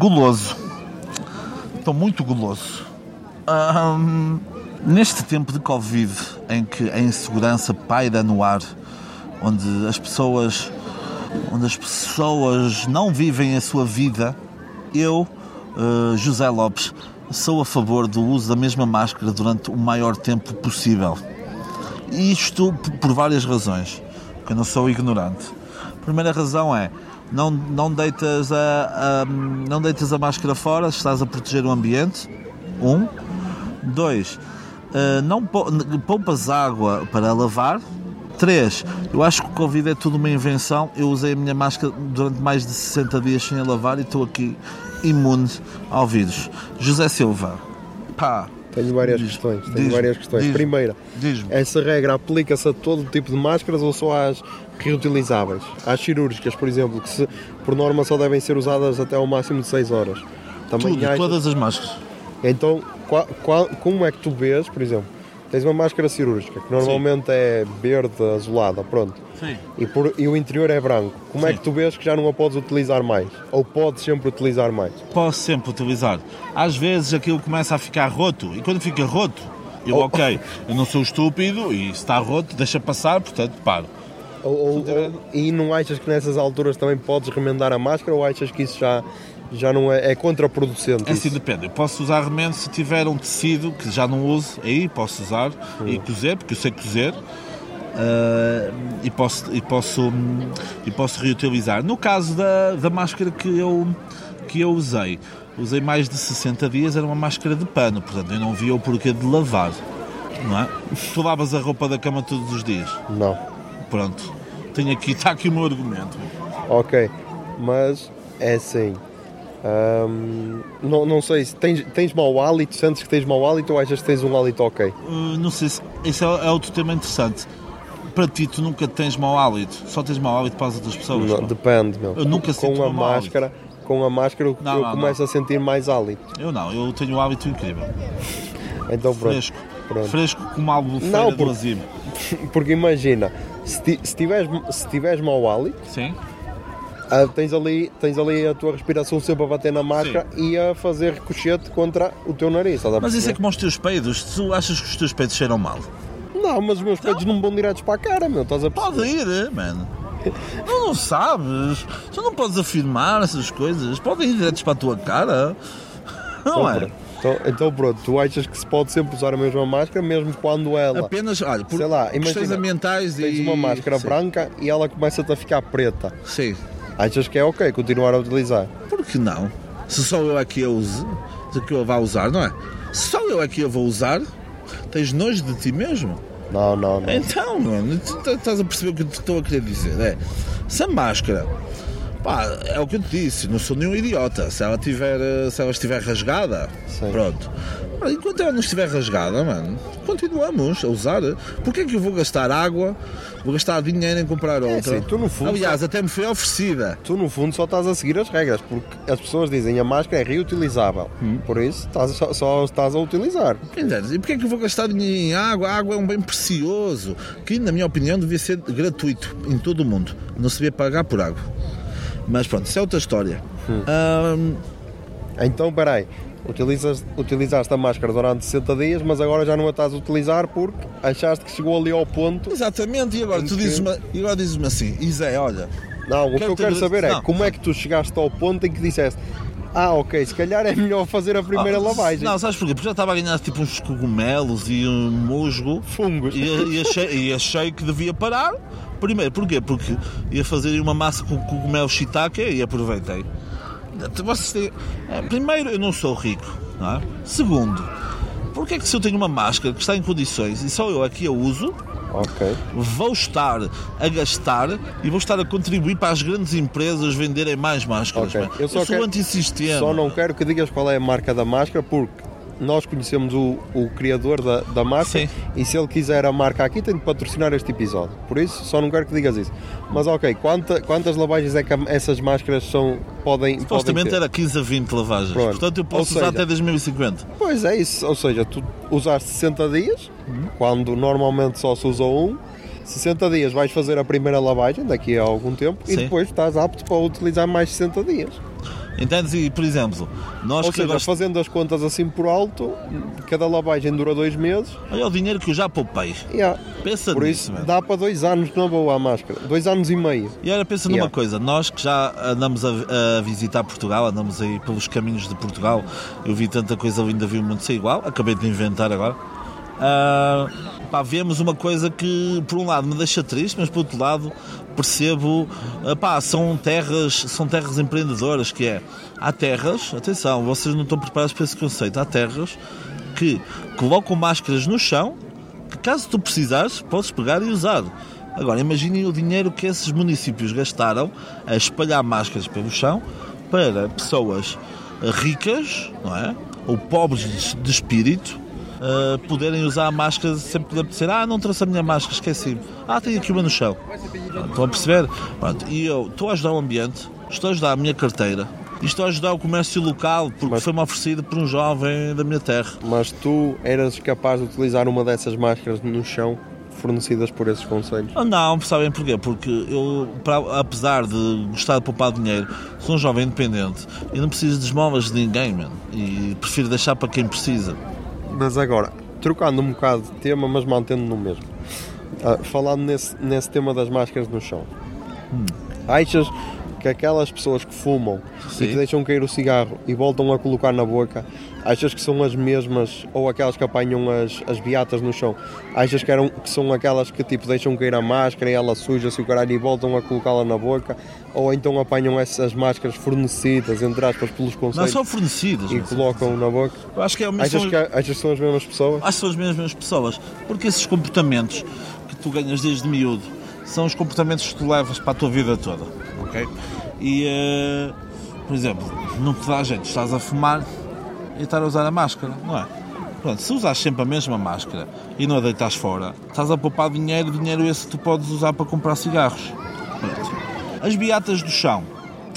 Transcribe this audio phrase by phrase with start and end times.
[0.00, 0.56] Guloso.
[1.78, 2.86] Estou muito guloso.
[3.46, 4.38] Ahm,
[4.82, 6.10] neste tempo de Covid,
[6.48, 8.62] em que a insegurança paira no ar,
[9.42, 10.72] onde as pessoas,
[11.52, 14.34] onde as pessoas não vivem a sua vida,
[14.94, 15.28] eu,
[15.76, 16.94] eh, José Lopes,
[17.30, 21.18] sou a favor do uso da mesma máscara durante o maior tempo possível.
[22.10, 24.02] Isto por várias razões,
[24.36, 25.44] porque eu não sou ignorante.
[25.92, 26.90] A primeira razão é
[27.32, 32.28] não, não, deitas a, a- não deitas a máscara fora, estás a proteger o ambiente.
[32.82, 33.06] Um.
[33.82, 34.38] Dois,
[34.94, 35.70] eh, não pou-
[36.06, 37.80] poupas água para lavar.
[38.38, 40.90] Três, eu acho que o Covid é tudo uma invenção.
[40.96, 44.22] Eu usei a minha máscara durante mais de 60 dias sem a lavar e estou
[44.24, 44.56] aqui
[45.02, 45.48] imune
[45.90, 46.50] ao vírus.
[46.78, 47.58] José Silva,
[48.16, 49.62] pá, Tenho várias Diz- questões.
[49.64, 50.40] Tenho diz-me, várias questões.
[50.42, 50.52] diz-me.
[50.56, 50.96] Primeira,
[51.50, 54.42] essa regra aplica-se a todo tipo de máscaras ou só às
[54.84, 55.62] reutilizáveis?
[55.86, 57.28] Às cirúrgicas, por exemplo, que se,
[57.64, 60.18] por norma só devem ser usadas até ao máximo de 6 horas.
[60.70, 61.96] Também Tudo, achas- todas as máscaras.
[62.44, 65.04] Então, qual- qual- como é que tu vês, por exemplo,
[65.50, 69.56] tens uma máscara cirúrgica que normalmente é verde, azulada, pronto, Sim.
[69.76, 71.12] e, por- e o interior é branco.
[71.32, 71.56] Como é Sim.
[71.58, 73.26] que tu vês que já não a podes utilizar mais?
[73.50, 74.92] Ou podes sempre utilizar mais?
[75.12, 76.20] Posso sempre utilizar.
[76.54, 79.42] Às vezes aquilo começa a ficar roto e quando fica roto,
[79.84, 80.04] eu, Oh.
[80.04, 80.38] ok,
[80.68, 83.86] eu não sou estúpido e se está roto, deixa passar, portanto, paro.
[84.42, 88.50] Ou, ou- e não achas que nessas alturas também podes remendar a máscara ou achas
[88.50, 89.02] que isso já,
[89.52, 91.04] já não é, é contraproducente?
[91.06, 91.30] É assim, isso?
[91.38, 91.66] depende.
[91.66, 95.52] Eu posso usar remendo se tiver um tecido que já não uso, aí posso usar
[95.86, 97.14] e cozer, porque eu sei cozer.
[97.96, 98.70] ah,
[99.02, 100.50] e, posso, e, posso, hum,
[100.86, 101.82] e posso reutilizar.
[101.84, 103.86] No caso da, da máscara que eu,
[104.48, 105.18] que eu usei,
[105.58, 108.78] usei mais de 60 dias, era uma máscara de pano, portanto eu não via o
[108.80, 109.72] porquê de lavar.
[110.48, 110.66] Não é?
[111.12, 112.88] Tu lavas a roupa da cama todos os dias.
[113.10, 113.36] Não.
[113.90, 114.32] Pronto.
[114.72, 116.16] Tenho aqui, está aqui o meu argumento.
[116.68, 117.10] Ok,
[117.58, 118.94] mas é assim.
[120.08, 123.78] hum, não, não sei se tens, tens mau hálito, sentes que tens mau hálito ou
[123.78, 124.86] achas que tens um hálito ok?
[124.86, 125.82] Uh, não sei se.
[126.04, 127.46] Isso é, é outro tema interessante.
[128.14, 129.74] Para ti, tu nunca tens mau hálito.
[129.86, 131.30] Só tens mau hálito para as outras pessoas.
[131.30, 132.14] Não, depende, meu.
[132.16, 133.52] Eu nunca com sinto a máscara,
[133.84, 136.40] com a máscara eu, Não, eu não, começo a sentir mais hálito.
[136.40, 137.84] Eu não, eu tenho um hábito incrível.
[138.90, 139.32] Então pronto.
[139.32, 139.56] Fresco.
[139.90, 140.08] Pronto.
[140.08, 141.78] Fresco como algo Não, feira do porque-.
[142.52, 143.32] Porque imagina,
[143.64, 146.14] se, ti- se, tiveres, se tiveres mau hálito, Sim?
[147.10, 150.74] ah, tens, ali, tens ali a tua respiração sempre a bater na máscara e a
[150.74, 152.84] fazer ricochete contra o teu nariz.
[152.86, 154.22] a Mas isso é como os teus peidos.
[154.34, 155.78] Tu achas que os teus peidos cheiram mal?
[156.34, 158.42] Não, mas os meus peitos não vão diretos para a cara, meu.
[158.42, 158.96] Estás a perceber?
[158.96, 159.88] Pode ir, eh, mano.
[160.22, 160.32] Tu
[160.66, 161.84] não sabes.
[162.12, 163.98] Tu não podes afirmar essas coisas.
[163.98, 165.56] Podem ir diretos para a tua cara.
[166.44, 166.90] Não Então, é?
[167.20, 170.76] Então, então pronto, tu achas que se pode sempre usar a mesma máscara, mesmo quando
[170.76, 173.22] ela Apenas, olha, por Sei lá, questões imagina, ambientais e...
[173.22, 174.06] tens uma máscara Sim.
[174.06, 176.12] branca e ela começa-te a ficar preta.
[176.24, 176.56] Sim.
[176.98, 178.66] Achas que é ok continuar a utilizar?
[178.88, 179.50] Por que não?
[179.86, 181.04] Se só eu aqui a use,
[181.66, 182.52] que eu vá usar, não é?
[182.92, 184.20] Se só eu aqui a vou usar,
[184.90, 186.18] tens nojo de ti mesmo.
[186.52, 187.12] Não, não, não.
[187.12, 190.00] Então, mano, tu estás a perceber o que eu estou a querer dizer?
[190.00, 190.16] É,
[190.68, 191.46] se a máscara,
[192.22, 194.50] pá, é o que eu te disse, não sou nenhum idiota.
[194.50, 197.10] Se ela, tiver, eh, se ela estiver rasgada, Sim.
[197.10, 197.50] pronto.
[198.08, 201.20] Enquanto ela não estiver rasgada, mano, continuamos a usar.
[201.62, 202.96] Porquê é que eu vou gastar água,
[203.44, 204.96] vou gastar dinheiro em comprar outra?
[204.96, 206.98] assim, tu no fundo Aliás, até me foi oferecida.
[207.04, 210.22] Tu no fundo só estás a seguir as regras, porque as pessoas dizem a máscara
[210.22, 211.10] é reutilizável.
[211.22, 211.38] Hum.
[211.44, 213.58] Por isso estás, só, só estás a utilizar.
[213.76, 214.12] Entendes?
[214.12, 215.68] E porquê é que eu vou gastar dinheiro em água?
[215.68, 217.14] A água é um bem precioso,
[217.44, 220.16] que na minha opinião devia ser gratuito em todo o mundo.
[220.38, 221.59] Não se devia pagar por água.
[222.30, 223.42] Mas pronto, isso é outra história.
[223.86, 224.54] Ahm,
[225.42, 226.06] Então, peraí,
[226.48, 230.46] utilizas, utilizaste a máscara durante 60 dias, mas agora já não a estás a utilizar
[230.48, 232.52] porque achaste que chegou ali ao ponto.
[232.52, 235.68] exatamente, e agora tu que- dizes-me e agora dizes-me assim, Isé, olha,
[236.08, 237.22] Não, o que eu quero saber é não.
[237.22, 239.18] como é que tu chegaste ao ponto em que disseste
[239.74, 242.24] ah, ok, se calhar é melhor fazer a primeira Ah, lavagem.
[242.24, 242.74] Não, sabes porquê?
[242.74, 245.82] Porque já estava a ganhar tipo uns cogumelos e um musgo.
[245.82, 246.34] Fungos.
[246.34, 248.52] E, e achei, e achei que devia parar.
[249.00, 249.60] Primeiro, porquê?
[249.60, 249.96] Porque
[250.30, 253.24] ia fazer uma massa com cogumelo shiitake e aproveitei.
[254.24, 254.72] Vocês têm-
[255.10, 256.44] eh, Primeiro, eu não sou rico.
[256.78, 257.00] Não é?
[257.24, 257.82] Segundo,
[258.54, 261.02] porque é que se eu tenho uma máscara que está em condições e só eu
[261.04, 261.74] aqui a uso,
[262.12, 262.56] Ok.
[262.74, 263.60] vou estar
[263.98, 264.68] a gastar
[265.02, 268.34] e vou estar a contribuir para as grandes empresas venderem mais máscaras.
[268.34, 268.46] Ok.
[268.48, 268.54] pá.
[268.56, 269.78] Eu Eu, só sou quero- antissistema.
[269.78, 272.29] Só não quero que digas qual é a marca da máscara porque
[272.60, 275.32] nós conhecemos o, o criador da, da máscara Sim.
[275.56, 278.14] e se ele quiser a marca aqui tem de patrocinar este episódio.
[278.28, 279.50] Por isso, só não quero que digas isso.
[279.90, 284.16] Mas ok, quanta- quantas lavagens é que essas máscaras são, podem, podem Supostamente ter?
[284.16, 285.32] era 15 a 20 lavagens.
[285.32, 285.50] Pronto.
[285.50, 287.26] Portanto, eu posso usar seja- até 2050.
[287.38, 290.10] Pois é isso, ou seja, tu usaste 60 dias,
[290.58, 292.36] quando normalmente só se usa um,
[292.84, 295.96] 60 dias vais fazer a primeira lavagem daqui a algum tempo e Sim.
[295.96, 298.30] depois estás apto para utilizar mais 60 dias.
[298.98, 299.32] Entendes?
[299.32, 300.08] E, por exemplo,
[300.44, 302.72] nós Ou que seja, fazendo as contas assim por alto,
[303.26, 304.76] cada lavagem dura dois meses.
[304.90, 306.14] Olha o dinheiro que eu já poupei.
[306.32, 306.58] Yeah.
[306.84, 307.64] Pensa Por nisso, isso mano.
[307.64, 309.40] dá para dois anos na boa a máscara.
[309.40, 310.30] Dois anos e meio.
[310.42, 311.10] E olha, pensa numa Yeah.
[311.14, 312.70] coisa, nós que já andamos a,
[313.18, 315.82] a visitar Portugal, andamos aí pelos caminhos de Portugal,
[316.26, 319.14] eu vi tanta coisa linda, vi o mundo ser igual, acabei de inventar agora.
[319.82, 320.46] Ah,
[320.90, 324.30] pá, vemos uma coisa que por um lado me deixa triste, mas por outro lado
[324.76, 325.48] percebo,
[325.86, 328.82] ah, pá, são terras, são terras empreendedoras, que é,
[329.18, 332.58] há terras, atenção, vocês não estão preparados para esse conceito, há terras
[333.16, 333.40] que
[333.78, 335.14] colocam máscaras no chão,
[335.70, 337.82] que caso tu precisares, podes pegar e usar.
[338.34, 341.10] Agora, imaginem o dinheiro que esses municípios gastaram
[341.46, 343.02] a espalhar máscaras pelo chão
[343.50, 344.58] para pessoas
[345.02, 346.34] ricas, não é?
[346.66, 348.39] Ou pobres de espírito,
[348.80, 351.08] eh, poderem usar máscaras sempre que apetecer.
[351.10, 352.56] Ah, não trouxe a minha máscara, esqueci.
[352.88, 353.76] Ah, tenho aqui uma no chão.
[354.48, 355.08] Estão a perceber?
[355.38, 358.48] Pronto, e eu estou a ajudar o ambiente, estou a ajudar a minha carteira
[358.82, 362.40] e estou a ajudar o comércio local, porque foi-me oferecido por um jovem da minha
[362.40, 362.70] terra.
[362.82, 366.38] Mas tu eras capaz de utilizar uma dessas máscaras no chão,
[366.80, 368.10] fornecidas por esses conselhos.
[368.14, 369.18] Ah, Não, sabem porquê?
[369.18, 372.46] Porque eu, para- apesar de gostar de poupar dinheiro,
[372.78, 375.66] sou um jovem independente e não preciso de esmolas de ninguém.
[375.92, 377.76] E prefiro deixar para quem precisa.
[378.40, 378.90] Mas agora,
[379.20, 381.44] trocando um bocado de tema, mas mantendo no mesmo.
[382.24, 384.64] Ah, falando nesse, nesse tema das máscaras no chão.
[385.86, 386.26] Achas
[386.80, 388.64] que aquelas pessoas que fumam Sim.
[388.64, 391.24] e que deixam cair o cigarro e voltam a colocar na boca,
[391.64, 395.36] achas que são as mesmas, ou aquelas que apanham as, as beatas no chão,
[395.74, 399.20] achas que, eram, que são aquelas que tipo deixam cair a máscara e ela suja-se
[399.20, 400.96] o caralho e voltam a colocá-la na boca,
[401.34, 405.70] ou então apanham essas máscaras fornecidas, entre aspas, pelos Não conselhos são fornecidas.
[405.70, 405.84] e não.
[405.84, 406.74] colocam na boca?
[406.96, 407.58] Eu acho que é o mesmo.
[407.58, 409.02] Achas que, achas que são as mesmas pessoas?
[409.02, 410.20] Acho que são as mesmas pessoas.
[410.48, 411.64] Porque esses comportamentos
[412.08, 413.22] que tu ganhas desde miúdo
[413.64, 415.84] são os comportamentos que tu levas para a tua vida toda.
[416.30, 416.48] Ok?
[417.00, 417.92] E, eh,
[418.46, 418.90] por exemplo,
[419.20, 420.62] não te dá jeito, estás a fumar
[421.38, 422.66] e estar a usar a máscara, não é?
[423.22, 424.88] Pronto, se usas sempre a mesma máscara
[425.18, 428.52] e não a deitas fora, estás a poupar dinheiro, dinheiro esse que tu podes usar
[428.54, 429.52] para comprar cigarros.
[430.00, 430.30] Pronto.
[430.82, 431.82] As beatas do chão.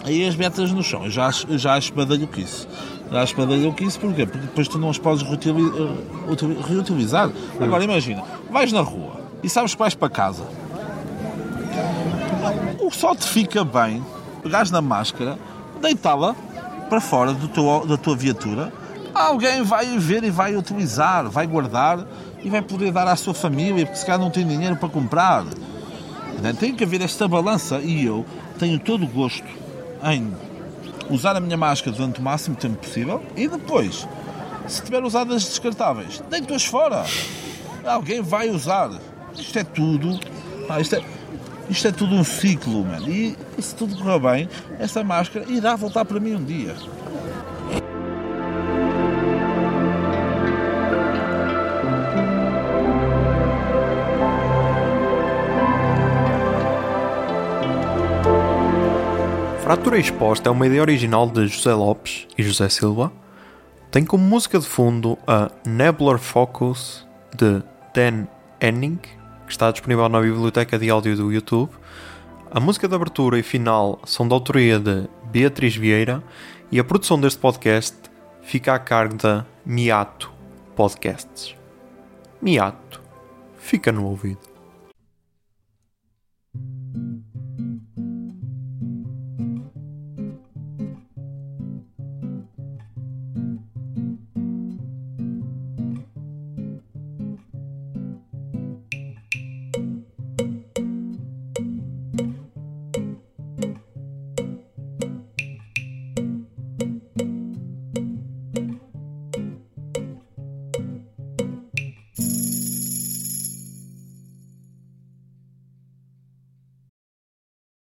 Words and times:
Aí 0.06 0.28
as 0.28 0.36
beatas 0.36 0.72
no 0.74 0.84
chão, 0.84 1.06
eu 1.06 1.12
já 1.12 1.28
acho, 1.28 1.48
eu 1.50 1.58
já 1.58 1.76
acho 1.76 1.94
badalhoquice. 1.94 2.68
Acho 3.10 3.38
badalhoquice 3.38 3.98
porquê? 3.98 4.26
Porque 4.26 4.46
depois 4.46 4.68
tu 4.68 4.78
não 4.78 4.90
as 4.90 4.98
podes 4.98 5.24
eh, 5.24 6.30
utili- 6.30 6.58
reutilizar. 6.68 7.30
Agora 7.60 7.84
imagina, 7.84 8.22
vais 8.52 8.74
na 8.74 8.82
rua 8.82 9.22
e 9.42 9.48
sabes 9.48 9.74
que 9.74 9.80
vais 9.80 9.96
para 9.96 10.10
casa. 10.10 10.44
O 12.84 12.92
só 12.92 13.16
te 13.16 13.26
fica 13.26 13.64
bem 13.64 14.06
pegares 14.42 14.70
na 14.70 14.82
máscara, 14.82 15.40
deitá-la 15.82 16.36
para 16.90 17.00
fora 17.00 17.34
do 17.34 17.48
teu, 17.48 17.88
da 17.88 17.96
tua 17.96 18.14
viatura. 18.14 18.74
Alguém 19.16 19.64
vai 19.64 19.98
ver 19.98 20.22
e 20.26 20.30
vai 20.30 20.58
utilizar, 20.58 21.30
vai 21.30 21.48
guardar 21.48 22.06
e 22.44 22.50
vai 22.50 22.62
poder 22.62 22.92
dar 22.92 23.08
à 23.08 23.16
sua 23.16 23.34
família, 23.34 23.86
porque 23.86 23.98
se 23.98 24.06
calhar 24.06 24.20
não 24.20 24.30
tem 24.30 24.46
dinheiro 24.46 24.76
para 24.76 24.90
comprar. 24.90 25.46
Né? 26.42 26.52
Tem 26.60 26.76
que 26.76 26.84
haver 26.84 27.02
esta 27.02 27.26
balança 27.26 27.80
e 27.80 28.06
eu 28.06 28.26
tenho 28.60 28.78
todo 28.78 29.06
o 29.06 29.08
gosto 29.08 29.48
em 30.04 30.34
usar 31.10 31.38
a 31.38 31.40
minha 31.40 31.56
máscara 31.56 31.96
durante 31.96 32.20
o 32.20 32.22
máximo 32.22 32.58
tempo 32.58 32.76
possível 32.76 33.24
e 33.38 33.48
depois, 33.48 34.06
se 34.68 34.84
tiver 34.84 35.02
usado 35.06 35.34
as 35.34 35.46
descartáveis, 35.46 36.22
deito-as 36.30 36.66
fora. 36.66 37.06
Alguém 37.86 38.22
vai 38.22 38.50
usar. 38.50 38.92
Isto 39.38 39.60
é 39.60 39.64
tudo. 39.64 40.20
pá, 40.68 40.82
isto, 40.82 40.98
é, 40.98 41.04
isto 41.70 41.88
é 41.88 41.92
tudo 41.92 42.16
um 42.16 42.24
ciclo, 42.24 42.86
mano. 42.86 43.10
E, 43.10 43.38
e 43.58 43.62
se 43.62 43.76
tudo 43.76 43.96
correr 43.96 44.20
bem, 44.20 44.50
essa 44.80 45.04
máscara 45.04 45.46
irá 45.50 45.76
voltar 45.76 46.06
para 46.06 46.20
mim 46.20 46.36
um 46.36 46.44
dia. 46.44 46.76
Fratura 59.64 59.98
Exposta 59.98 60.50
é 60.50 60.52
uma 60.52 60.68
ideia 60.68 60.82
original 60.82 61.28
de 61.28 61.48
José 61.48 61.74
Lopes 61.74 62.28
e 62.38 62.44
José 62.44 62.68
Silva. 62.70 63.12
Tem 63.90 64.04
como 64.04 64.24
música 64.24 64.60
de 64.60 64.66
fundo 64.66 65.18
a 65.26 65.50
Nebular 65.66 66.20
Focus 66.20 67.08
de 67.36 67.64
Dan 67.96 68.28
Henning, 68.60 69.00
que 69.46 69.52
está 69.52 69.72
disponível 69.72 70.08
na 70.10 70.22
biblioteca 70.22 70.78
de 70.78 70.90
áudio 70.90 71.16
do 71.16 71.32
YouTube. 71.32 71.72
A 72.52 72.60
música 72.60 72.88
de 72.88 72.96
abertura 72.96 73.40
e 73.40 73.44
final 73.44 74.00
são 74.06 74.28
da 74.28 74.36
autoria 74.36 74.80
de 74.80 75.08
Beatriz 75.26 75.76
Vieira 75.76 76.24
e 76.72 76.80
a 76.80 76.84
produção 76.84 77.20
deste 77.20 77.40
podcast 77.40 77.98
fica 78.42 78.74
a 78.74 78.80
cargo 78.80 79.16
da 79.16 79.46
Miato 79.66 80.32
Podcasts. 80.76 81.56
Miato, 82.42 83.02
fica 83.58 83.92
no 83.92 84.06
ouvido. 84.06 84.53